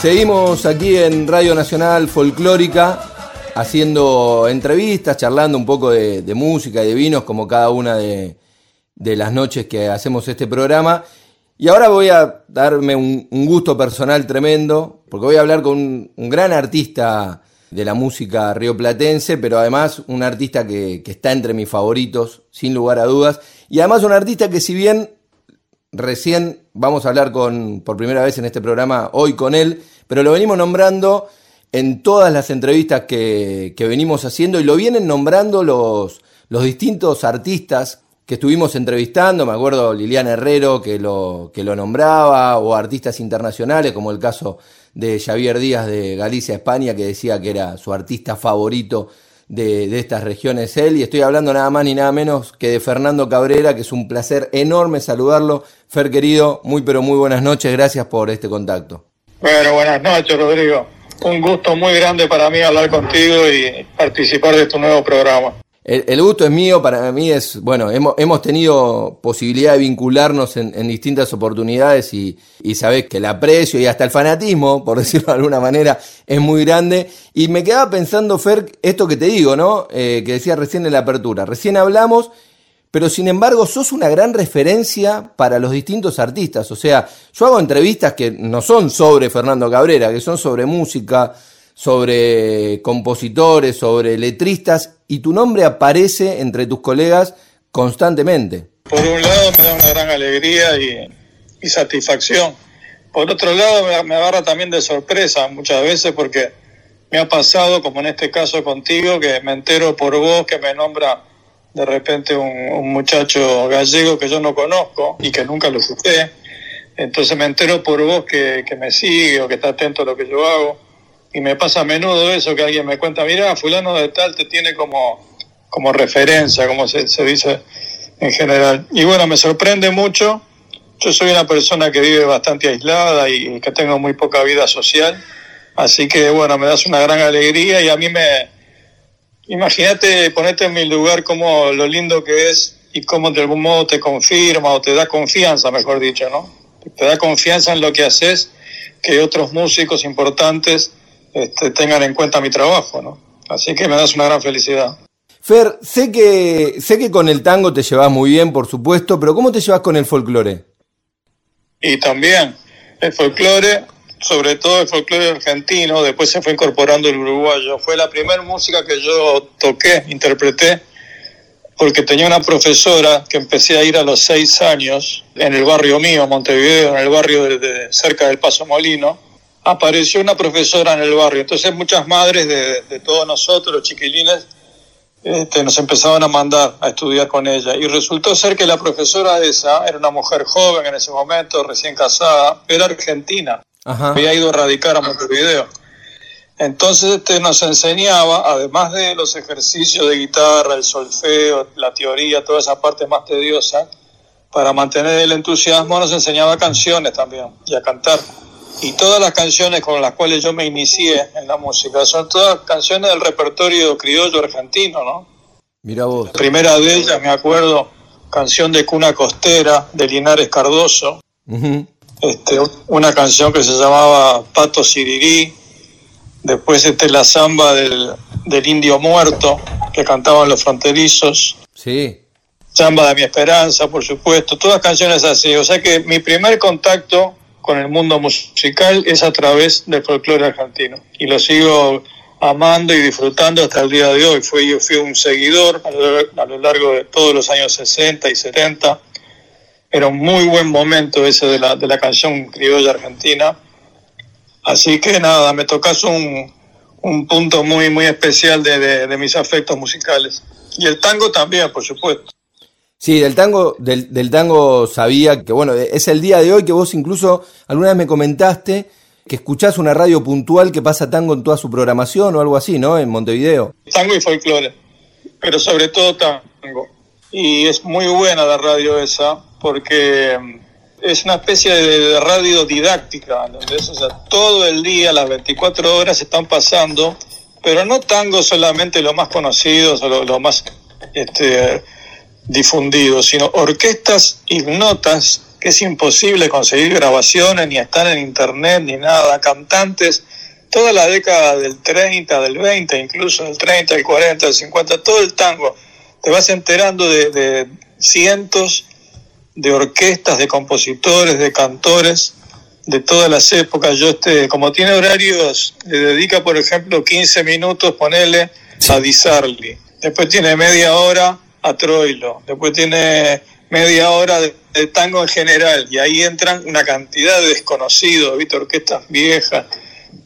[0.00, 6.94] Seguimos aquí en Radio Nacional Folclórica haciendo entrevistas, charlando un poco de, música y de
[6.94, 8.36] vinos como cada una de,
[8.94, 11.02] las noches que hacemos este programa.
[11.56, 15.76] Y ahora voy a darme un, gusto personal tremendo, porque voy a hablar con
[16.14, 17.42] un, gran artista
[17.72, 22.72] de la música rioplatense, pero además un artista que, que está entre mis favoritos, sin
[22.72, 25.17] lugar a dudas, y además un artista que si bien
[25.92, 30.22] recién vamos a hablar con, por primera vez en este programa hoy con él, pero
[30.22, 31.28] lo venimos nombrando
[31.72, 38.02] en todas las entrevistas que, venimos haciendo y lo vienen nombrando los, los distintos artistas
[38.24, 43.92] que estuvimos entrevistando, me acuerdo Liliana Herrero que lo, que lo nombraba, o artistas internacionales,
[43.92, 44.58] como el caso
[44.92, 49.08] de Javier Díaz de Galicia, España, que decía que era su artista favorito
[49.48, 50.96] de, estas regiones él.
[50.96, 54.08] Y estoy hablando nada más ni nada menos que de Fernando Cabrera, que es un
[54.08, 55.64] placer enorme saludarlo.
[55.88, 59.04] Fer querido, muy pero muy buenas noches, gracias por este contacto.
[59.40, 60.86] Bueno, buenas noches Rodrigo.
[61.22, 65.54] Un gusto muy grande para mí hablar contigo y participar de tu nuevo programa.
[65.90, 70.86] El, gusto es mío, para mí es, bueno, hemos, hemos tenido posibilidad de vincularnos en,
[70.86, 75.38] distintas oportunidades y, y sabés que el aprecio y hasta el fanatismo, por decirlo de
[75.38, 77.10] alguna manera, es muy grande.
[77.32, 79.88] Y me quedaba pensando, Fer, esto que te digo, ¿no?
[79.90, 81.46] Eh, que decía recién en la apertura.
[81.46, 82.32] Recién hablamos,
[82.90, 86.70] pero sin embargo sos una gran referencia para los distintos artistas.
[86.70, 91.32] O sea, yo hago entrevistas que no son sobre Fernando Cabrera, que son sobre música,
[91.78, 97.34] sobre compositores, sobre letristas, y tu nombre aparece entre tus colegas
[97.70, 98.66] constantemente.
[98.82, 102.52] Por un lado me da una gran alegría y, satisfacción.
[103.12, 106.50] Por otro lado me, agarra también de sorpresa muchas veces porque
[107.12, 110.74] me ha pasado, como en este caso contigo, que me entero por vos que me
[110.74, 111.22] nombra
[111.74, 116.28] de repente un, muchacho gallego que yo no conozco y que nunca lo supe.
[116.96, 120.28] Entonces me entero por vos que me sigue o que está atento a lo que
[120.28, 120.87] yo hago
[121.32, 124.46] y me pasa a menudo eso, que alguien me cuenta, mira, fulano de tal te
[124.46, 125.36] tiene como,
[125.68, 127.60] como referencia, como se, dice
[128.20, 128.86] en general.
[128.92, 130.42] Y bueno, me sorprende mucho.
[131.00, 135.22] Yo soy una persona que vive bastante aislada y que tengo muy poca vida social.
[135.76, 138.58] Así que bueno, me das una gran alegría y a mí me...
[139.46, 143.86] Imagínate ponerte en mi lugar como lo lindo que es y cómo de algún modo
[143.86, 146.52] te confirma o te da confianza, mejor dicho, ¿no?
[146.96, 148.50] Te da confianza en lo que haces
[149.02, 150.92] que otros músicos importantes
[151.42, 153.18] este, tengan en cuenta mi trabajo, ¿no?
[153.48, 154.98] Así que me das una gran felicidad.
[155.40, 159.34] Fer, sé que, sé que con el tango te llevas muy bien, por supuesto, pero
[159.34, 160.64] ¿cómo te llevas con el folclore?
[161.80, 162.56] Y también
[163.00, 163.84] el folclore,
[164.20, 167.78] sobre todo el folclore argentino, después se fue incorporando el uruguayo.
[167.78, 170.82] Fue la primera música que yo toqué, interpreté,
[171.76, 176.00] porque tenía una profesora que empecé a ir a los seis años en el barrio
[176.00, 179.27] mío, Montevideo, en el barrio de cerca del Paso Molino
[179.70, 181.42] apareció una profesora en el barrio.
[181.42, 184.46] Entonces muchas madres de, todos nosotros, los chiquilines,
[185.22, 187.76] este, nos empezaban a mandar a estudiar con ella.
[187.76, 191.94] Y resultó ser que la profesora esa era una mujer joven en ese momento, recién
[191.94, 193.60] casada, era argentina.
[193.84, 195.66] Había ido a radicar a Montevideo.
[196.58, 202.58] Entonces este, nos enseñaba, además de los ejercicios de guitarra, el solfeo, la teoría, toda
[202.58, 203.88] esa parte más tediosa,
[204.50, 208.18] para mantener el entusiasmo nos enseñaba canciones también y a cantar
[208.80, 212.60] y todas las canciones con las cuales yo me inicié en la música son todas
[212.60, 215.26] canciones del repertorio criollo argentino, ¿no?
[215.82, 216.26] Mira vos.
[216.26, 217.88] La primera de ellas, me acuerdo,
[218.30, 221.20] canción de Cuna Costera, de Linares Cardoso.
[222.20, 222.58] este,
[222.88, 225.54] una canción que se llamaba Pato Sirirí.
[226.42, 228.12] Después este, la samba del,
[228.46, 229.60] del Indio Muerto,
[229.92, 231.56] que cantaban los fronterizos.
[231.74, 232.20] Sí.
[232.72, 234.56] Samba de mi esperanza, por supuesto.
[234.56, 235.54] Todas canciones así.
[235.56, 237.37] O sea que mi primer contacto
[237.68, 240.96] con el mundo musical es a través del folclore argentino.
[241.18, 242.02] Y lo sigo
[242.40, 244.40] amando y disfrutando hasta el día de hoy.
[244.40, 245.90] Fui, yo fui un seguidor a
[246.46, 248.98] lo, largo de todos los años 60 y 70.
[249.90, 253.58] Era un muy buen momento ese de la, de la canción criolla argentina.
[254.64, 256.50] Así que nada, me tocas un,
[257.02, 260.42] un punto muy, muy especial de, de mis afectos musicales.
[260.78, 262.30] Y el tango también, por supuesto.
[263.00, 266.94] Sí, del tango, del, tango sabía que, bueno, es el día de hoy que vos
[266.94, 268.90] incluso alguna vez me comentaste
[269.24, 272.80] que escuchás una radio puntual que pasa tango en toda su programación o algo así,
[272.80, 272.98] ¿no?
[272.98, 273.72] En Montevideo.
[273.92, 274.74] Tango y folclore,
[275.38, 276.88] pero sobre todo tango.
[277.30, 280.60] Y es muy buena la radio esa porque mm,
[281.02, 283.88] es una especie de radio didáctica, ¿entendés?
[283.90, 287.16] O sea, todo el día, las 24 horas están pasando,
[287.62, 290.64] pero no tango solamente los más conocidos o lo más...
[291.14, 291.84] Este,
[292.48, 299.40] difundido, sino orquestas ignotas que es imposible conseguir grabaciones, ni estar en internet, ni nada.
[299.40, 300.22] Cantantes,
[300.70, 305.20] toda la década del 30, del 20, incluso del 30, del 40, del 50, todo
[305.20, 305.74] el tango.
[306.22, 307.66] Te vas enterando de, de
[307.98, 308.86] cientos
[309.54, 312.34] de orquestas, de compositores, de cantores
[312.86, 313.98] de todas las épocas.
[313.98, 318.50] Yo, este, como tiene horarios, le dedica, por ejemplo, 15 minutos, ponele
[318.88, 319.12] a Di
[320.00, 322.42] Después tiene media hora a Troilo.
[322.46, 324.54] Después tiene media hora de,
[324.92, 325.86] tango en general.
[325.90, 328.56] Y ahí entran una cantidad de desconocidos, ¿viste?
[328.56, 329.66] Orquestas viejas.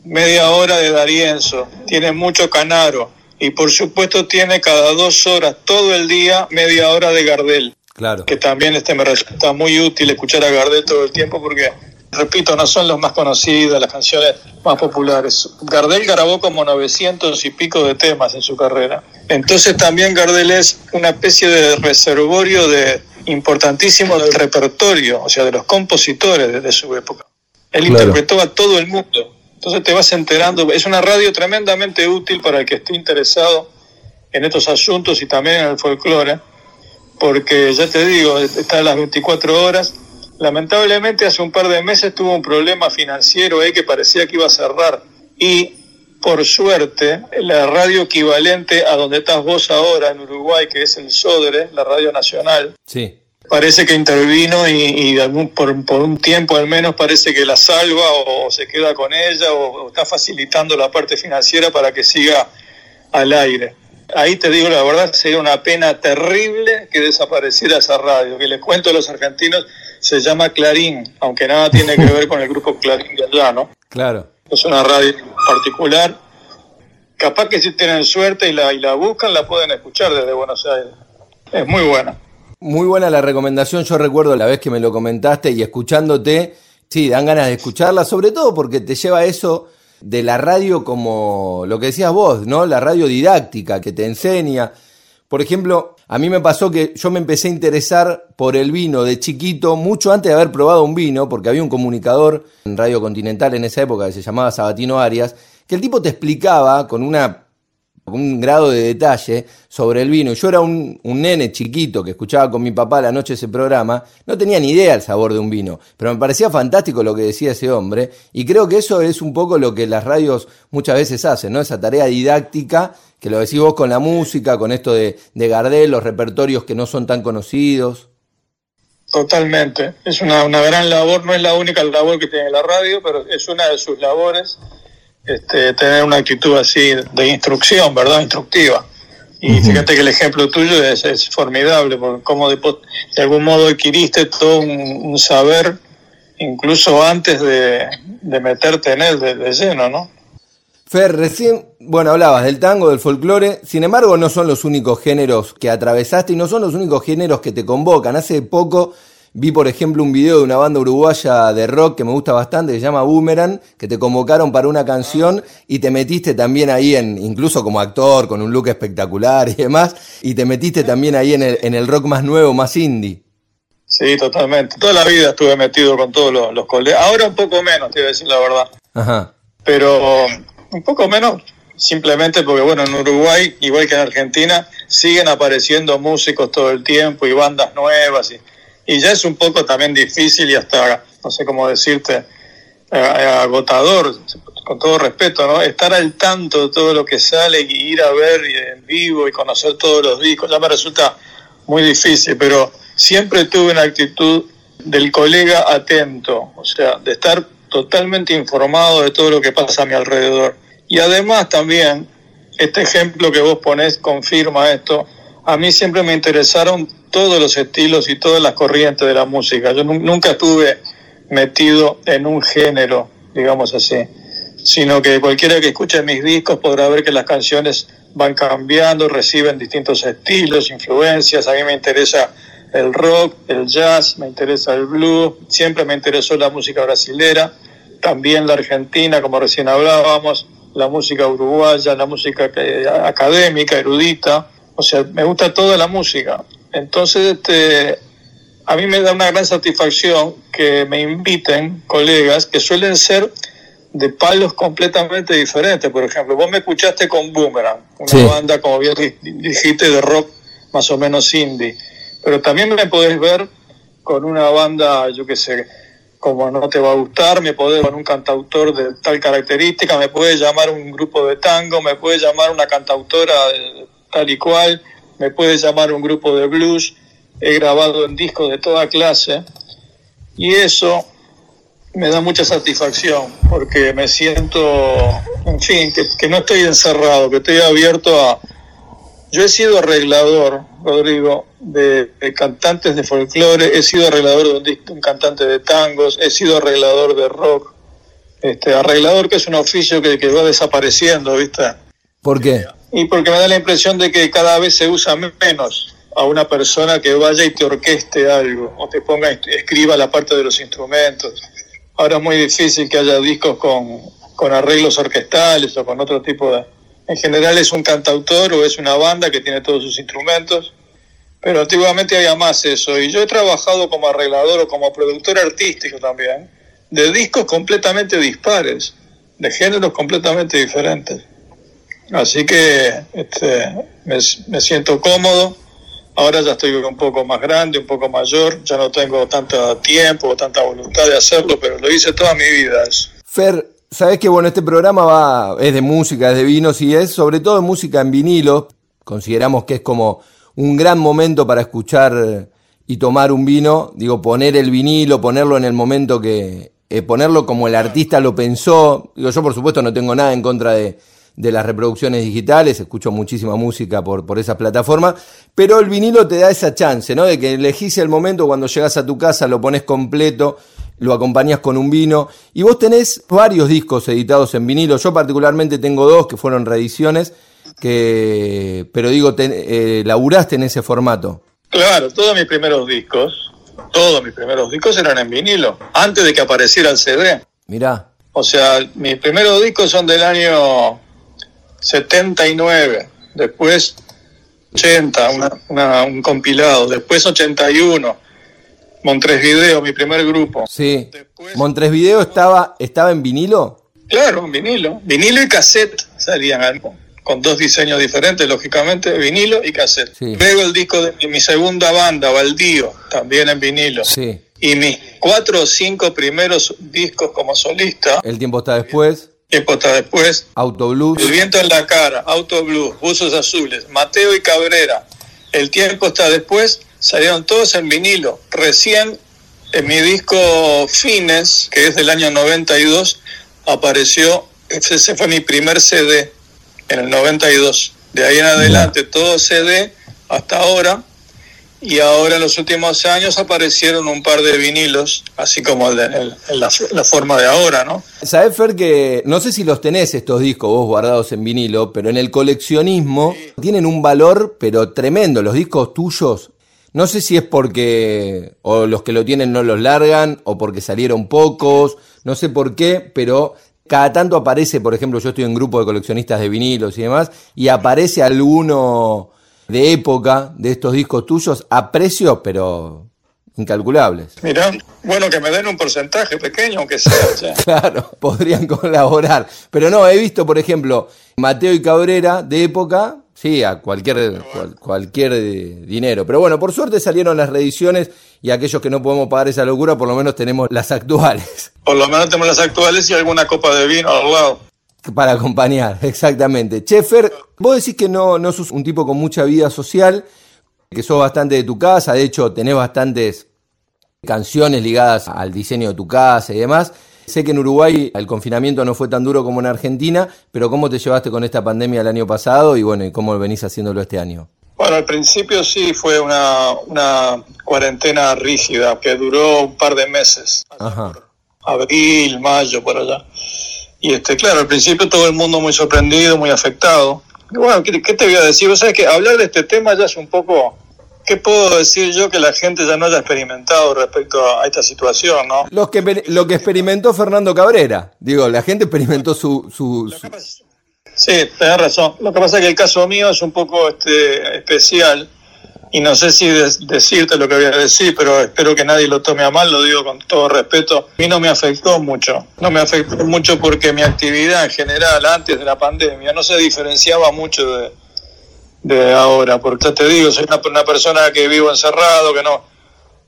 [0.04, 1.68] Media hora de Darienzo.
[1.86, 3.10] Tiene mucho Canaro.
[3.38, 7.74] Y por supuesto tiene cada dos horas, todo el día, media hora de Gardel.
[7.92, 8.24] Claro.
[8.24, 11.72] Que también este me resulta muy útil escuchar a Gardel todo el tiempo porque
[12.12, 15.48] repito, no son los más conocidos, las canciones más populares.
[15.62, 19.02] Gardel grabó como 900 y pico de temas en su carrera.
[19.28, 25.52] Entonces también Gardel es una especie de reservorio de importantísimo del repertorio, o sea, de
[25.52, 27.24] los compositores de, su época.
[27.70, 29.34] Él interpretó a todo el mundo.
[29.54, 33.70] Entonces te vas enterando, es una radio tremendamente útil para el que esté interesado
[34.32, 36.40] en estos asuntos y también en el folclore,
[37.20, 39.94] porque ya te digo, está a las 24 horas
[40.42, 44.46] Lamentablemente hace un par de meses tuvo un problema financiero ahí que parecía que iba
[44.46, 45.00] a cerrar.
[45.38, 45.74] Y
[46.20, 51.12] por suerte la radio equivalente a donde estás vos ahora en Uruguay, que es el
[51.12, 53.20] Sodre, la radio nacional, sí.
[53.48, 58.50] parece que intervino y, algún, por, un tiempo al menos parece que la salva o,
[58.50, 62.48] se queda con ella o, está facilitando la parte financiera para que siga
[63.12, 63.76] al aire.
[64.12, 68.60] Ahí te digo la verdad, sería una pena terrible que desapareciera esa radio, que les
[68.60, 69.66] cuento a los argentinos,
[70.02, 73.70] se llama Clarín, aunque nada tiene que ver con el grupo Clarín de allá, ¿no?
[73.88, 74.26] Claro.
[74.50, 75.14] Es una radio
[75.46, 76.18] particular.
[77.16, 80.66] Capaz que si tienen suerte y la, y la buscan, la pueden escuchar desde Buenos
[80.66, 80.92] Aires.
[81.52, 82.18] Es muy buena.
[82.58, 86.56] Muy buena la recomendación, yo recuerdo la vez que me lo comentaste y escuchándote,
[86.88, 89.68] sí, dan ganas de escucharla, sobre todo porque te lleva eso
[90.00, 92.66] de la radio como lo que decías vos, ¿no?
[92.66, 94.72] La radio didáctica que te enseña.
[95.28, 99.02] Por ejemplo, a mí me pasó que yo me empecé a interesar por el vino
[99.02, 103.00] de chiquito, mucho antes de haber probado un vino, porque había un comunicador en Radio
[103.00, 105.34] Continental en esa época que se llamaba Sabatino Arias,
[105.66, 107.41] que el tipo te explicaba con una
[108.06, 110.32] un grado de detalle sobre el vino.
[110.32, 114.36] Yo era un, nene chiquito que escuchaba con mi papá la noche ese programa, no
[114.36, 117.52] tenía ni idea del sabor de un vino, pero me parecía fantástico lo que decía
[117.52, 121.24] ese hombre y creo que eso es un poco lo que las radios muchas veces
[121.24, 121.60] hacen, ¿no?
[121.60, 125.90] Esa tarea didáctica que lo decís vos con la música, con esto de, de Gardel,
[125.90, 128.08] los repertorios que no son tan conocidos.
[129.12, 133.00] Totalmente, es una, una gran labor, no es la única labor que tiene la radio,
[133.02, 134.58] pero es una de sus labores
[135.24, 138.20] este, tener una actitud así de instrucción, ¿verdad?
[138.20, 138.84] Instructiva.
[139.40, 142.58] Y fíjate que el ejemplo tuyo es, es formidable, porque como de,
[143.16, 145.78] algún modo adquiriste todo un, saber,
[146.38, 147.88] incluso antes de,
[148.22, 150.08] meterte en él de, lleno, ¿no?
[150.86, 155.54] Fer, recién, bueno, hablabas del tango, del folclore, sin embargo no son los únicos géneros
[155.54, 158.14] que atravesaste y no son los únicos géneros que te convocan.
[158.14, 158.92] Hace poco
[159.34, 162.74] Vi, por ejemplo, un video de una banda uruguaya de rock que me gusta bastante,
[162.74, 166.94] que se llama Boomerang, que te convocaron para una canción y te metiste también ahí
[166.96, 171.32] en, incluso como actor, con un look espectacular y demás, y te metiste también ahí
[171.32, 173.22] en el, en el rock más nuevo, más indie.
[173.86, 174.76] Sí, totalmente.
[174.78, 177.00] Toda la vida estuve metido con todos los, colegas.
[177.00, 178.68] Ahora un poco menos, te voy a decir la verdad.
[178.92, 179.34] Ajá.
[179.64, 180.26] Pero
[180.72, 181.42] un poco menos
[181.76, 187.26] simplemente porque, bueno, en Uruguay, igual que en Argentina, siguen apareciendo músicos todo el tiempo
[187.26, 188.38] y bandas nuevas y
[188.86, 192.24] y ya es un poco también difícil y hasta, no sé cómo decirte,
[192.90, 194.18] eh, agotador,
[194.64, 195.62] con todo respeto, ¿no?
[195.62, 199.32] Estar al tanto de todo lo que sale y ir a ver en vivo y
[199.32, 201.16] conocer todos los discos, ya me resulta
[201.66, 204.44] muy difícil, pero siempre tuve una actitud
[204.78, 209.86] del colega atento, o sea, de estar totalmente informado de todo lo que pasa a
[209.86, 210.56] mi alrededor.
[210.88, 212.06] Y además también,
[212.58, 215.06] este ejemplo que vos ponés confirma esto,
[215.44, 219.72] a mí siempre me interesaron todos los estilos y todas las corrientes de la música.
[219.72, 220.78] Yo nunca estuve
[221.30, 223.96] metido en un género, digamos así,
[224.62, 229.58] sino que cualquiera que escuche mis discos podrá ver que las canciones van cambiando, reciben
[229.58, 231.48] distintos estilos, influencias.
[231.48, 232.32] A mí me interesa
[232.72, 237.52] el rock, el jazz, me interesa el blues, siempre me interesó la música brasilera,
[238.00, 242.50] también la argentina, como recién hablábamos, la música uruguaya, la música
[243.04, 244.48] académica, erudita.
[244.74, 246.44] O sea, me gusta toda la música.
[246.72, 247.98] Entonces, este,
[248.66, 253.30] a mí me da una gran satisfacción que me inviten colegas que suelen ser
[253.92, 255.90] de palos completamente diferentes.
[255.90, 260.30] Por ejemplo, vos me escuchaste con Boomerang, una banda, como bien dijiste, de rock
[260.72, 261.76] más o menos indie.
[262.24, 263.48] Pero también me podés ver
[264.02, 265.66] con una banda, yo qué sé,
[266.18, 270.08] como no te va a gustar, me puede con un cantautor de tal característica, me
[270.08, 273.34] puede llamar un grupo de tango, me puede llamar una cantautora
[274.12, 274.82] tal y cual,
[275.18, 276.94] me puede llamar un grupo de blues,
[277.40, 279.42] he grabado en discos de toda clase
[280.36, 281.04] y eso
[281.94, 284.60] me da mucha satisfacción porque me siento,
[285.46, 288.40] en fin, que, que no estoy encerrado, que estoy abierto a...
[289.30, 295.46] Yo he sido arreglador, Rodrigo, de, cantantes de folclore, he sido arreglador de un, cantante
[295.46, 297.72] de tangos, he sido arreglador de rock,
[298.42, 301.62] este, arreglador que es un oficio que, que va desapareciendo, ¿viste?
[302.20, 302.66] ¿Por qué?
[302.92, 306.46] Y porque me da la impresión de que cada vez se usa menos a una
[306.46, 310.60] persona que vaya y te orqueste algo, o te ponga, escriba la parte de los
[310.60, 311.42] instrumentos.
[311.96, 314.00] Ahora es muy difícil que haya discos con,
[314.36, 316.64] con arreglos orquestales o con otro tipo de...
[317.08, 320.72] En general es un cantautor o es una banda que tiene todos sus instrumentos
[321.42, 322.98] pero antiguamente había más eso.
[322.98, 326.48] Y yo he trabajado como arreglador o como productor artístico también,
[326.88, 328.94] de discos completamente dispares,
[329.38, 331.24] de géneros completamente diferentes.
[332.12, 334.20] Así que este, me,
[334.60, 335.56] siento cómodo.
[336.14, 340.36] Ahora ya estoy un poco más grande, un poco mayor, ya no tengo tanto tiempo
[340.36, 342.82] tanta voluntad de hacerlo, pero lo hice toda mi vida.
[343.24, 347.12] Fer, sabes que bueno, este programa va, es de música, es de vinos y es
[347.12, 348.68] sobre todo música en vinilo.
[349.04, 350.20] Consideramos que es como
[350.56, 352.46] un gran momento para escuchar
[352.86, 357.46] y tomar un vino, digo, poner el vinilo, ponerlo en el momento que, eh, ponerlo
[357.46, 359.14] como el artista lo pensó.
[359.16, 360.98] Digo, yo por supuesto no tengo nada en contra de,
[361.36, 365.14] de las reproducciones digitales, escucho muchísima música por, por esas plataformas,
[365.54, 367.24] pero el vinilo te da esa chance, ¿no?
[367.24, 370.58] De que elegís el momento cuando llegas a tu casa, lo pones completo,
[370.98, 375.78] lo acompañas con un vino, y vos tenés varios discos editados en vinilo, yo particularmente
[375.78, 377.32] tengo dos que fueron reediciones,
[377.80, 381.42] que, pero digo, eh, laburaste en ese formato.
[381.70, 383.52] Claro, todos mis primeros discos,
[383.92, 387.40] todos mis primeros discos eran en vinilo, antes de que apareciera el CD.
[387.66, 388.08] Mirá.
[388.34, 391.00] O sea, mis primeros discos son del año
[391.82, 393.96] 79, después
[394.74, 395.30] 80,
[396.06, 398.16] un compilado, después 81,
[399.04, 400.64] Montres Video, mi primer grupo.
[400.68, 401.10] Sí.
[401.56, 403.90] Montres Video estaba, estaba en vinilo.
[404.08, 405.00] Claro, en vinilo.
[405.04, 410.16] Vinilo y cassette salían algo con dos diseños diferentes, lógicamente, vinilo y cassette.
[410.20, 414.02] Luego el disco de mi segunda banda, Baldío, también en vinilo.
[414.60, 418.20] Y mis cuatro o cinco primeros discos como solista.
[418.22, 419.30] El tiempo está después.
[419.52, 420.46] Tiempo está después.
[420.54, 421.22] Auto Blues.
[421.22, 425.06] El viento en la cara, Auto Blues, Buzos Azules, Mateo y Cabrera.
[425.52, 426.80] El tiempo está después.
[426.98, 428.40] Salieron todos en vinilo.
[428.50, 429.18] Recién
[429.72, 433.20] en mi disco Fines, que es del año 92,
[433.66, 436.32] apareció, ese fue mi primer CD
[436.88, 437.92] en el 92.
[438.14, 439.92] De ahí en adelante todo CD
[440.30, 441.02] hasta ahora.
[441.82, 446.70] Y ahora en los últimos años aparecieron un par de vinilos, así como en, la,
[447.04, 448.04] forma de ahora, ¿no?
[448.22, 452.08] Sabes, Fer, que no sé si los tenés estos discos vos guardados en vinilo, pero
[452.08, 455.42] en el coleccionismo tienen un valor, pero tremendo.
[455.42, 456.50] Los discos tuyos,
[456.92, 460.80] no sé si es porque o los que lo tienen no los largan, o porque
[460.80, 463.54] salieron pocos, no sé por qué, pero
[463.88, 467.32] cada tanto aparece, por ejemplo, yo estoy en grupo de coleccionistas de vinilos y demás,
[467.56, 469.30] y aparece alguno
[469.72, 473.06] de época de estos discos tuyos a precios, pero
[473.56, 474.34] incalculables.
[474.42, 474.70] Mirá,
[475.02, 477.54] bueno que me den un porcentaje pequeño, aunque sea.
[477.64, 479.48] claro, podrían colaborar.
[479.70, 484.42] Pero no, he visto, por ejemplo, Mateo y Cabrera de época, sí, a cualquier,
[484.78, 486.26] cualquier dinero.
[486.26, 488.10] Pero bueno, por suerte salieron las reediciones
[488.42, 491.72] y aquellos que no podemos pagar esa locura, por lo menos tenemos las actuales.
[491.82, 494.71] Por lo menos tenemos las actuales y alguna copa de vino al lado.
[495.14, 496.84] Para acompañar, exactamente.
[496.84, 500.24] Chefer, vos decís que no, no sos un tipo con mucha vida social,
[500.90, 503.48] que sos bastante de tu casa, de hecho tenés bastantes
[504.24, 506.92] canciones ligadas al diseño de tu casa y demás.
[507.26, 510.90] Sé que en Uruguay el confinamiento no fue tan duro como en Argentina, pero ¿cómo
[510.90, 514.48] te llevaste con esta pandemia el año pasado y bueno, cómo venís haciéndolo este año?
[514.76, 520.64] Bueno, al principio sí fue una, una cuarentena rígida que duró un par de meses.
[521.64, 523.24] Abril, mayo, por allá.
[524.02, 527.22] Y este, claro, al principio todo el mundo muy sorprendido, muy afectado.
[527.50, 528.68] bueno, ¿qué, te voy a decir?
[528.68, 530.76] Vos sabés que hablar de este tema ya es un poco
[531.24, 535.46] ¿Qué puedo decir yo que la gente ya no haya experimentado respecto a esta situación,
[535.46, 535.66] no?
[535.70, 538.12] Lo que, lo que experimentó Fernando Cabrera.
[538.18, 539.70] Digo, la gente experimentó su...
[539.72, 540.12] su,
[541.14, 542.14] Sí, tenés razón.
[542.20, 545.28] Lo que pasa es que el caso mío es un poco este, especial
[545.94, 549.20] y no sé si decirte lo que voy a decir, pero espero que nadie lo
[549.20, 551.08] tome a mal, lo digo con todo respeto.
[551.10, 555.24] A mí no me afectó mucho, no me afectó mucho porque mi actividad en general
[555.26, 557.92] antes de la pandemia no se diferenciaba mucho de,
[558.82, 562.64] de ahora, porque te digo, soy una, persona que vivo encerrado, que no,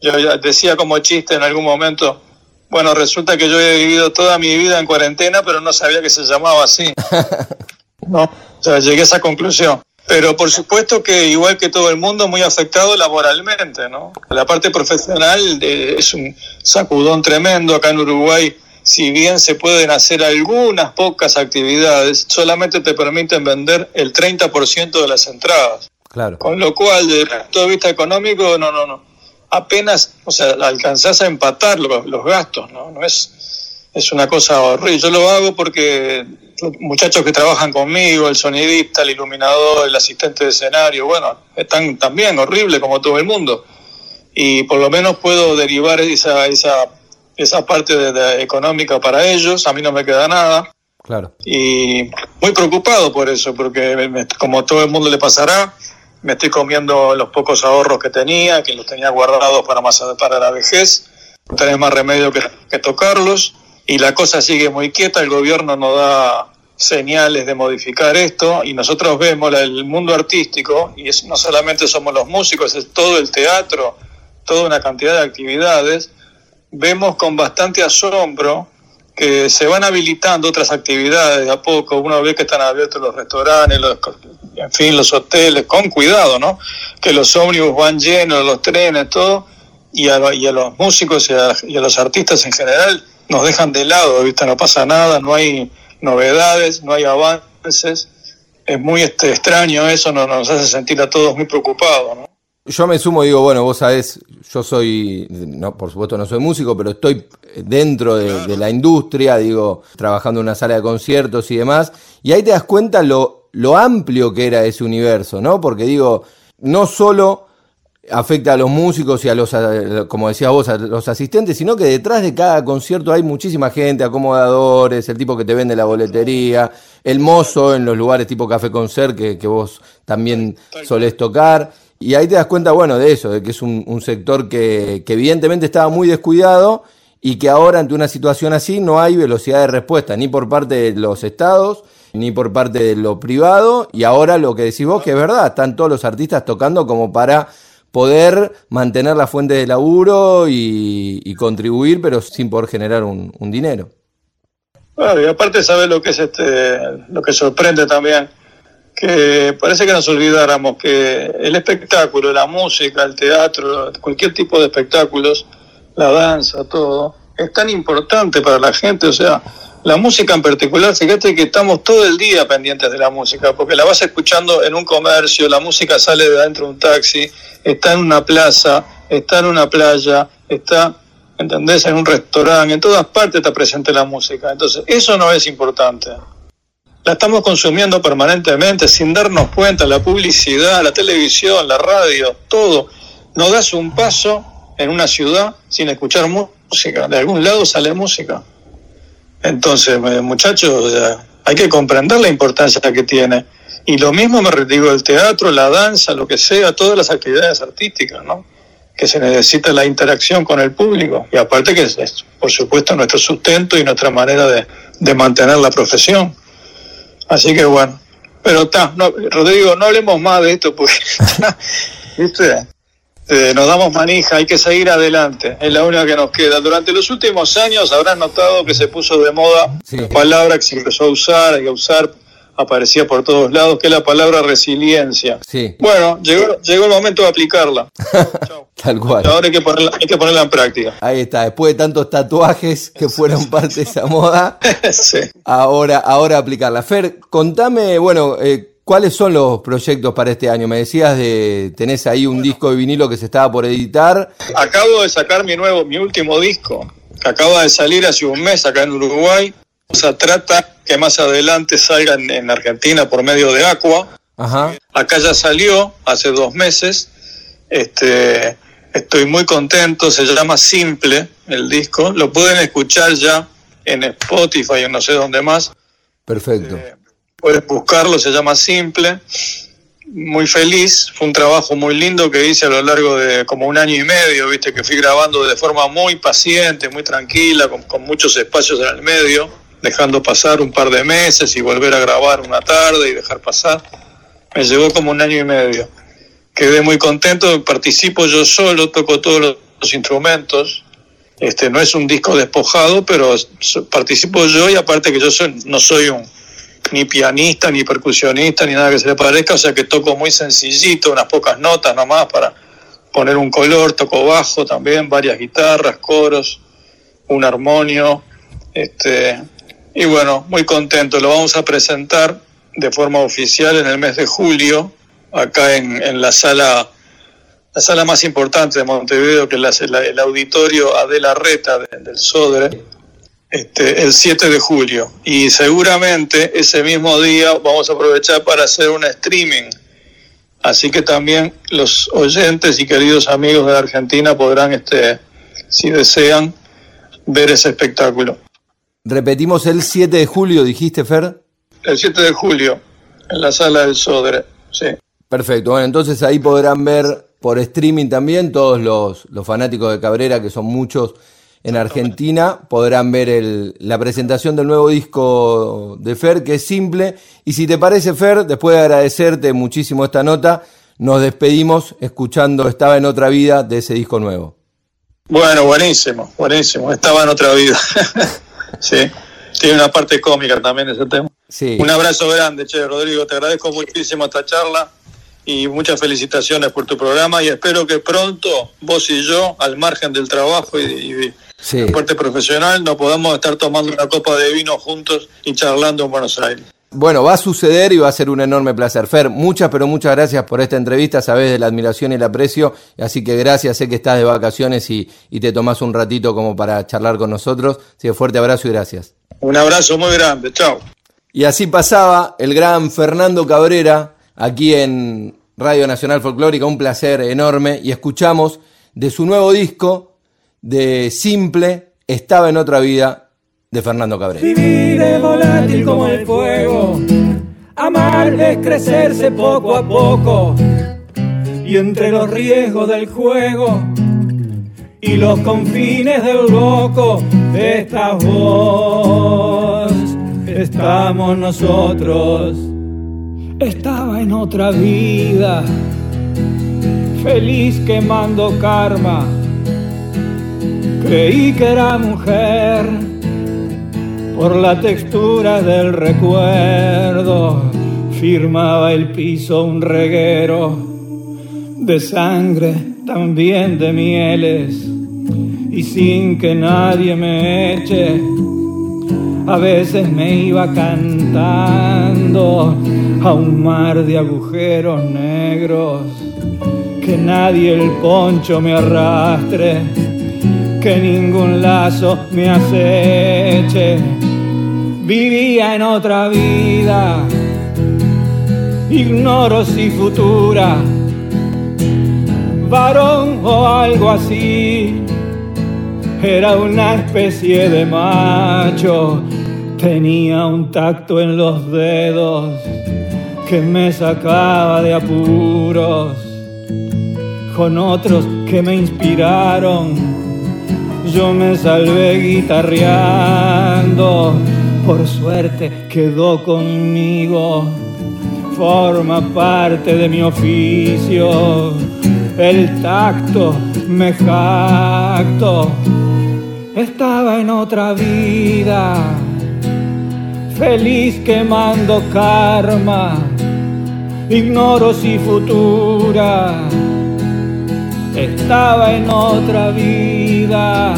[0.01, 2.23] Yo decía como chiste en algún momento,
[2.71, 6.09] bueno, resulta que yo he vivido toda mi vida en cuarentena, pero no sabía que
[6.09, 6.95] se llamaba así.
[8.09, 9.83] no, o sea, llegué a esa conclusión.
[10.07, 14.13] Pero por supuesto que igual que todo el mundo, muy afectado laboralmente, ¿no?
[14.29, 18.57] La parte profesional eh, es un sacudón tremendo acá en Uruguay.
[18.83, 25.09] Si bien se pueden hacer algunas pocas actividades, solamente te permiten vender el 30% de
[25.09, 25.91] las entradas.
[26.11, 26.39] Claro.
[26.39, 29.03] Con lo cual, desde el punto de vista económico, no, no, no.
[29.49, 32.91] Apenas, o sea, alcanzás a empatar los, los gastos, ¿no?
[32.91, 33.33] No es,
[33.95, 34.99] es una cosa horrible.
[34.99, 36.27] Yo lo hago porque
[36.81, 42.39] muchachos que trabajan conmigo, el sonidista, el iluminador, el asistente de escenario, bueno, están también
[42.39, 43.65] horrible como todo el mundo.
[44.35, 46.89] Y por lo menos puedo derivar esa, esa,
[47.37, 50.73] esa parte de, económica para ellos, a mí no me queda nada.
[51.03, 51.35] Claro.
[51.45, 52.11] Y
[52.41, 55.75] muy preocupado por eso, porque como todo el mundo le pasará,
[56.23, 60.41] me estoy comiendo los pocos ahorros que tenía, que los tenía guardados para, más, para
[60.41, 61.11] la vejez,
[61.49, 63.55] no tenés más remedio que, que tocarlos
[63.87, 68.75] y la cosa sigue muy quieta, el gobierno no da señales de modificar esto y
[68.75, 73.31] nosotros vemos el mundo artístico y es, no solamente somos los músicos, es todo el
[73.31, 73.97] teatro,
[74.45, 76.11] toda una cantidad de actividades,
[76.71, 78.69] vemos con bastante asombro
[79.15, 83.15] que se van habilitando otras actividades de a poco, uno ve que están abiertos los
[83.15, 83.99] restaurantes, los,
[84.57, 86.59] en fin, los hoteles, con cuidado, ¿no?
[87.01, 89.47] Que los ómnibus van llenos, los trenes, todo,
[89.93, 93.47] y a, y a los músicos y a, y a los artistas en general nos
[93.47, 94.47] dejan de lado, ¿viste?
[94.47, 98.09] No pasa nada, no hay novedades, no hay avances.
[98.67, 102.35] Es muy este, extraño eso, nos hace sentir a todos muy preocupados, ¿no?
[102.67, 106.39] Yo me sumo y digo, bueno, vos sabés, yo soy, no, por supuesto no soy
[106.39, 107.27] músico, pero estoy
[107.57, 112.33] dentro de, de, la industria, digo, trabajando en una sala de conciertos y demás, y
[112.33, 115.61] ahí te das cuenta lo, lo amplio que era ese universo, ¿no?
[115.61, 116.25] Porque digo,
[116.61, 117.49] no solo
[118.11, 119.55] afecta a los músicos y a los,
[120.09, 124.05] como decías vos, a los asistentes, sino que detrás de cada concierto hay muchísima gente,
[124.05, 126.71] acomodadores, el tipo que te vende la boletería,
[127.03, 131.73] el mozo en los lugares tipo Café Concert que, que vos también solés tocar.
[131.99, 135.03] Y ahí te das cuenta, bueno, de eso, de que es un, un sector que,
[135.07, 136.83] que evidentemente estaba muy descuidado
[137.21, 140.75] y que ahora ante una situación así no hay velocidad de respuesta, ni por parte
[140.75, 145.03] de los estados, ni por parte de lo privado, y ahora lo que decís vos,
[145.03, 147.49] que es verdad, están todos los artistas tocando como para
[147.95, 153.89] poder mantener la fuente de laburo y, y contribuir, pero sin poder generar un, dinero.
[154.99, 156.77] Y aparte sabes lo que es este,
[157.09, 158.29] lo que sorprende también,
[158.97, 164.65] que parece que nos olvidáramos que el espectáculo, la música, el teatro, cualquier tipo de
[164.67, 165.47] espectáculos,
[165.95, 169.41] la danza, todo, es tan importante para la gente, o sea,
[169.85, 173.77] la música en particular, fíjate que estamos todo el día pendientes de la música, porque
[173.77, 177.31] la vas escuchando en un comercio, la música sale de adentro de un taxi,
[177.63, 180.97] está en una plaza, está en una playa, está,
[181.37, 184.53] ¿entendés?, en un restaurante, en todas partes está presente la música.
[184.53, 186.09] Entonces, eso no es importante.
[187.05, 192.89] La estamos consumiendo permanentemente sin darnos cuenta, la publicidad, la televisión, la radio, todo.
[193.35, 194.43] No das un paso
[194.79, 198.43] en una ciudad sin escuchar música, de algún lado sale música.
[199.45, 203.45] Entonces, eh, muchachos, hay que comprender la importancia que tiene.
[203.85, 207.61] Y lo mismo me digo el teatro, la danza, lo que sea, todas las actividades
[207.61, 208.47] artísticas, ¿no?
[208.97, 211.27] Que se necesita la interacción con el público.
[211.31, 214.67] Y aparte que es, por supuesto, nuestro sustento y nuestra manera de,
[214.99, 216.35] de mantener la profesión.
[217.29, 218.01] Así que bueno.
[218.43, 218.95] Pero está,
[219.31, 220.95] Rodrigo, no hablemos más de esto porque,
[222.19, 222.67] ¿viste?
[223.29, 226.61] Eh, nos damos manija, hay que seguir adelante, es la única que nos queda.
[226.61, 229.97] Durante los últimos años habrás notado que se puso de moda sí.
[229.97, 232.11] la palabra que se empezó a usar y a usar,
[232.57, 235.41] aparecía por todos lados, que es la palabra resiliencia.
[235.47, 235.75] Sí.
[235.79, 237.89] Bueno, llegó, llegó el momento de aplicarla.
[238.83, 239.27] Tal cual.
[239.27, 240.95] Ahora hay que, ponerla, hay que ponerla en práctica.
[241.01, 244.59] Ahí está, después de tantos tatuajes que fueron parte de esa moda,
[244.93, 245.21] sí.
[245.45, 246.83] ahora, ahora aplicarla.
[246.83, 250.69] Fer, contame, bueno, eh, ¿Cuáles son los proyectos para este año?
[250.69, 254.35] Me decías de tenés ahí un bueno, disco de vinilo que se estaba por editar.
[254.55, 258.67] Acabo de sacar mi nuevo, mi último disco, que acaba de salir hace un mes
[258.67, 259.55] acá en Uruguay.
[259.87, 264.19] O sea, trata que más adelante salga en, en Argentina por medio de Aqua.
[264.37, 264.75] Ajá.
[264.93, 267.09] Acá ya salió hace dos meses.
[267.71, 268.59] Este,
[268.93, 270.11] estoy muy contento.
[270.11, 272.13] Se llama Simple el disco.
[272.13, 273.49] Lo pueden escuchar ya
[273.87, 275.73] en Spotify y no sé dónde más.
[276.27, 276.77] Perfecto.
[276.77, 276.97] Eh,
[277.45, 279.21] puedes buscarlo, se llama Simple.
[280.07, 283.77] Muy feliz, fue un trabajo muy lindo que hice a lo largo de como un
[283.77, 288.01] año y medio, viste, que fui grabando de forma muy paciente, muy tranquila, con, con
[288.01, 289.51] muchos espacios en el medio,
[289.83, 293.83] dejando pasar un par de meses y volver a grabar una tarde y dejar pasar.
[294.55, 295.87] Me llevó como un año y medio.
[296.55, 300.83] Quedé muy contento, participo yo solo, toco todos los instrumentos.
[301.41, 303.35] Este, no es un disco despojado, pero
[303.91, 305.29] participo yo y aparte que yo
[305.67, 306.25] no soy un,
[306.93, 310.31] ni pianista, ni percusionista, ni nada que se le parezca, o sea que toco muy
[310.31, 312.53] sencillito, unas pocas notas nomás para
[313.13, 316.61] poner un color, toco bajo también, varias guitarras, coros,
[317.29, 318.23] un armonio,
[318.73, 319.41] este,
[319.95, 322.41] y bueno, muy contento, lo vamos a presentar
[322.77, 324.93] de forma oficial en el mes de julio,
[325.33, 326.89] acá en, la sala
[327.75, 332.71] la sala más importante de Montevideo, que es el auditorio Adela Reta del Sodre,
[333.55, 335.13] este, el 7 de julio.
[335.23, 339.71] Y seguramente ese mismo día vamos a aprovechar para hacer un streaming.
[340.61, 345.21] Así que también los oyentes y queridos amigos de la Argentina podrán, este,
[345.69, 346.53] si desean,
[347.27, 348.39] ver ese espectáculo.
[349.05, 351.41] Repetimos el 7 de julio, dijiste, Fer.
[351.85, 352.81] El 7 de julio,
[353.31, 354.87] en la sala del Sodre, sí.
[355.29, 357.05] Perfecto, bueno, entonces ahí podrán ver
[357.39, 361.15] por streaming también todos los, los fanáticos de Cabrera, que son muchos
[361.65, 367.17] en Argentina podrán ver la presentación del nuevo disco de Fer, que es simple.
[367.47, 370.63] Y si te parece, Fer, después de agradecerte muchísimo esta nota,
[370.99, 374.59] nos despedimos escuchando Estaba en otra vida de ese disco nuevo.
[375.27, 376.93] Bueno, buenísimo, buenísimo.
[376.93, 377.79] Estaba en otra vida.
[378.79, 379.11] sí,
[379.59, 381.29] tiene una parte cómica también ese tema.
[381.49, 381.79] Sí.
[381.81, 383.27] Un abrazo grande, che, Rodrigo.
[383.27, 384.91] Te agradezco muchísimo esta charla
[385.45, 390.13] y muchas felicitaciones por tu programa y espero que pronto vos y yo, al margen
[390.13, 391.85] del trabajo y, sí.
[391.93, 396.39] parte profesional, nos podamos estar tomando una copa de vino juntos y charlando en Buenos
[396.39, 396.65] Aires.
[396.97, 399.09] Bueno, va a suceder y va a ser un enorme placer.
[399.09, 401.21] Fer, muchas, pero muchas gracias por esta entrevista.
[401.21, 402.73] Sabes de la admiración y el aprecio.
[402.99, 403.79] Así que gracias.
[403.79, 407.79] Sé que estás de vacaciones y, te tomás un ratito como para charlar con nosotros.
[407.99, 409.15] Así que fuerte abrazo y gracias.
[409.41, 410.53] Un abrazo muy grande.
[410.53, 410.79] Chao.
[411.33, 416.67] Y así pasaba el gran Fernando Cabrera aquí en Radio Nacional Folclórica.
[416.67, 417.81] Un placer enorme.
[417.83, 418.61] Y escuchamos
[418.95, 420.17] de su nuevo disco
[420.63, 423.25] de Simple, Estaba en otra vida,
[423.75, 424.45] de Fernando Cabrera.
[424.45, 427.01] Vivir es volátil como el fuego,
[427.75, 430.55] amar es crecerse poco a poco,
[431.67, 433.83] y entre los riesgos del juego
[435.01, 437.21] y los confines del loco,
[437.55, 439.93] esta voz,
[440.47, 442.74] estamos nosotros.
[443.59, 445.63] Estaba en otra vida,
[447.23, 449.25] feliz quemando karma
[451.07, 452.87] Creí que era mujer
[454.37, 457.63] por la textura del recuerdo.
[458.13, 460.77] Firmaba el piso un reguero
[461.77, 462.75] de sangre,
[463.07, 464.89] también de mieles.
[465.71, 468.19] Y sin que nadie me eche,
[469.47, 472.77] a veces me iba cantando
[473.23, 476.03] a un mar de agujeros negros.
[477.01, 479.83] Que nadie el poncho me arrastre
[480.85, 483.97] que ningún lazo me aceche.
[485.07, 487.25] Vivía en otra vida,
[488.91, 490.77] ignoro si futura,
[492.69, 495.01] varón o algo así.
[496.25, 499.23] Era una especie de macho,
[499.79, 502.61] tenía un tacto en los dedos
[503.49, 506.17] que me sacaba de apuros,
[507.57, 510.15] con otros que me inspiraron
[511.15, 514.35] yo me salvé guitarreando,
[514.85, 517.71] por suerte quedó conmigo,
[518.57, 521.75] forma parte de mi oficio,
[522.37, 523.55] el tacto
[523.87, 525.71] me jacto,
[526.75, 528.97] estaba en otra vida,
[530.59, 533.17] feliz quemando karma,
[534.29, 536.55] ignoro si futura
[538.17, 540.95] estaba en otra vida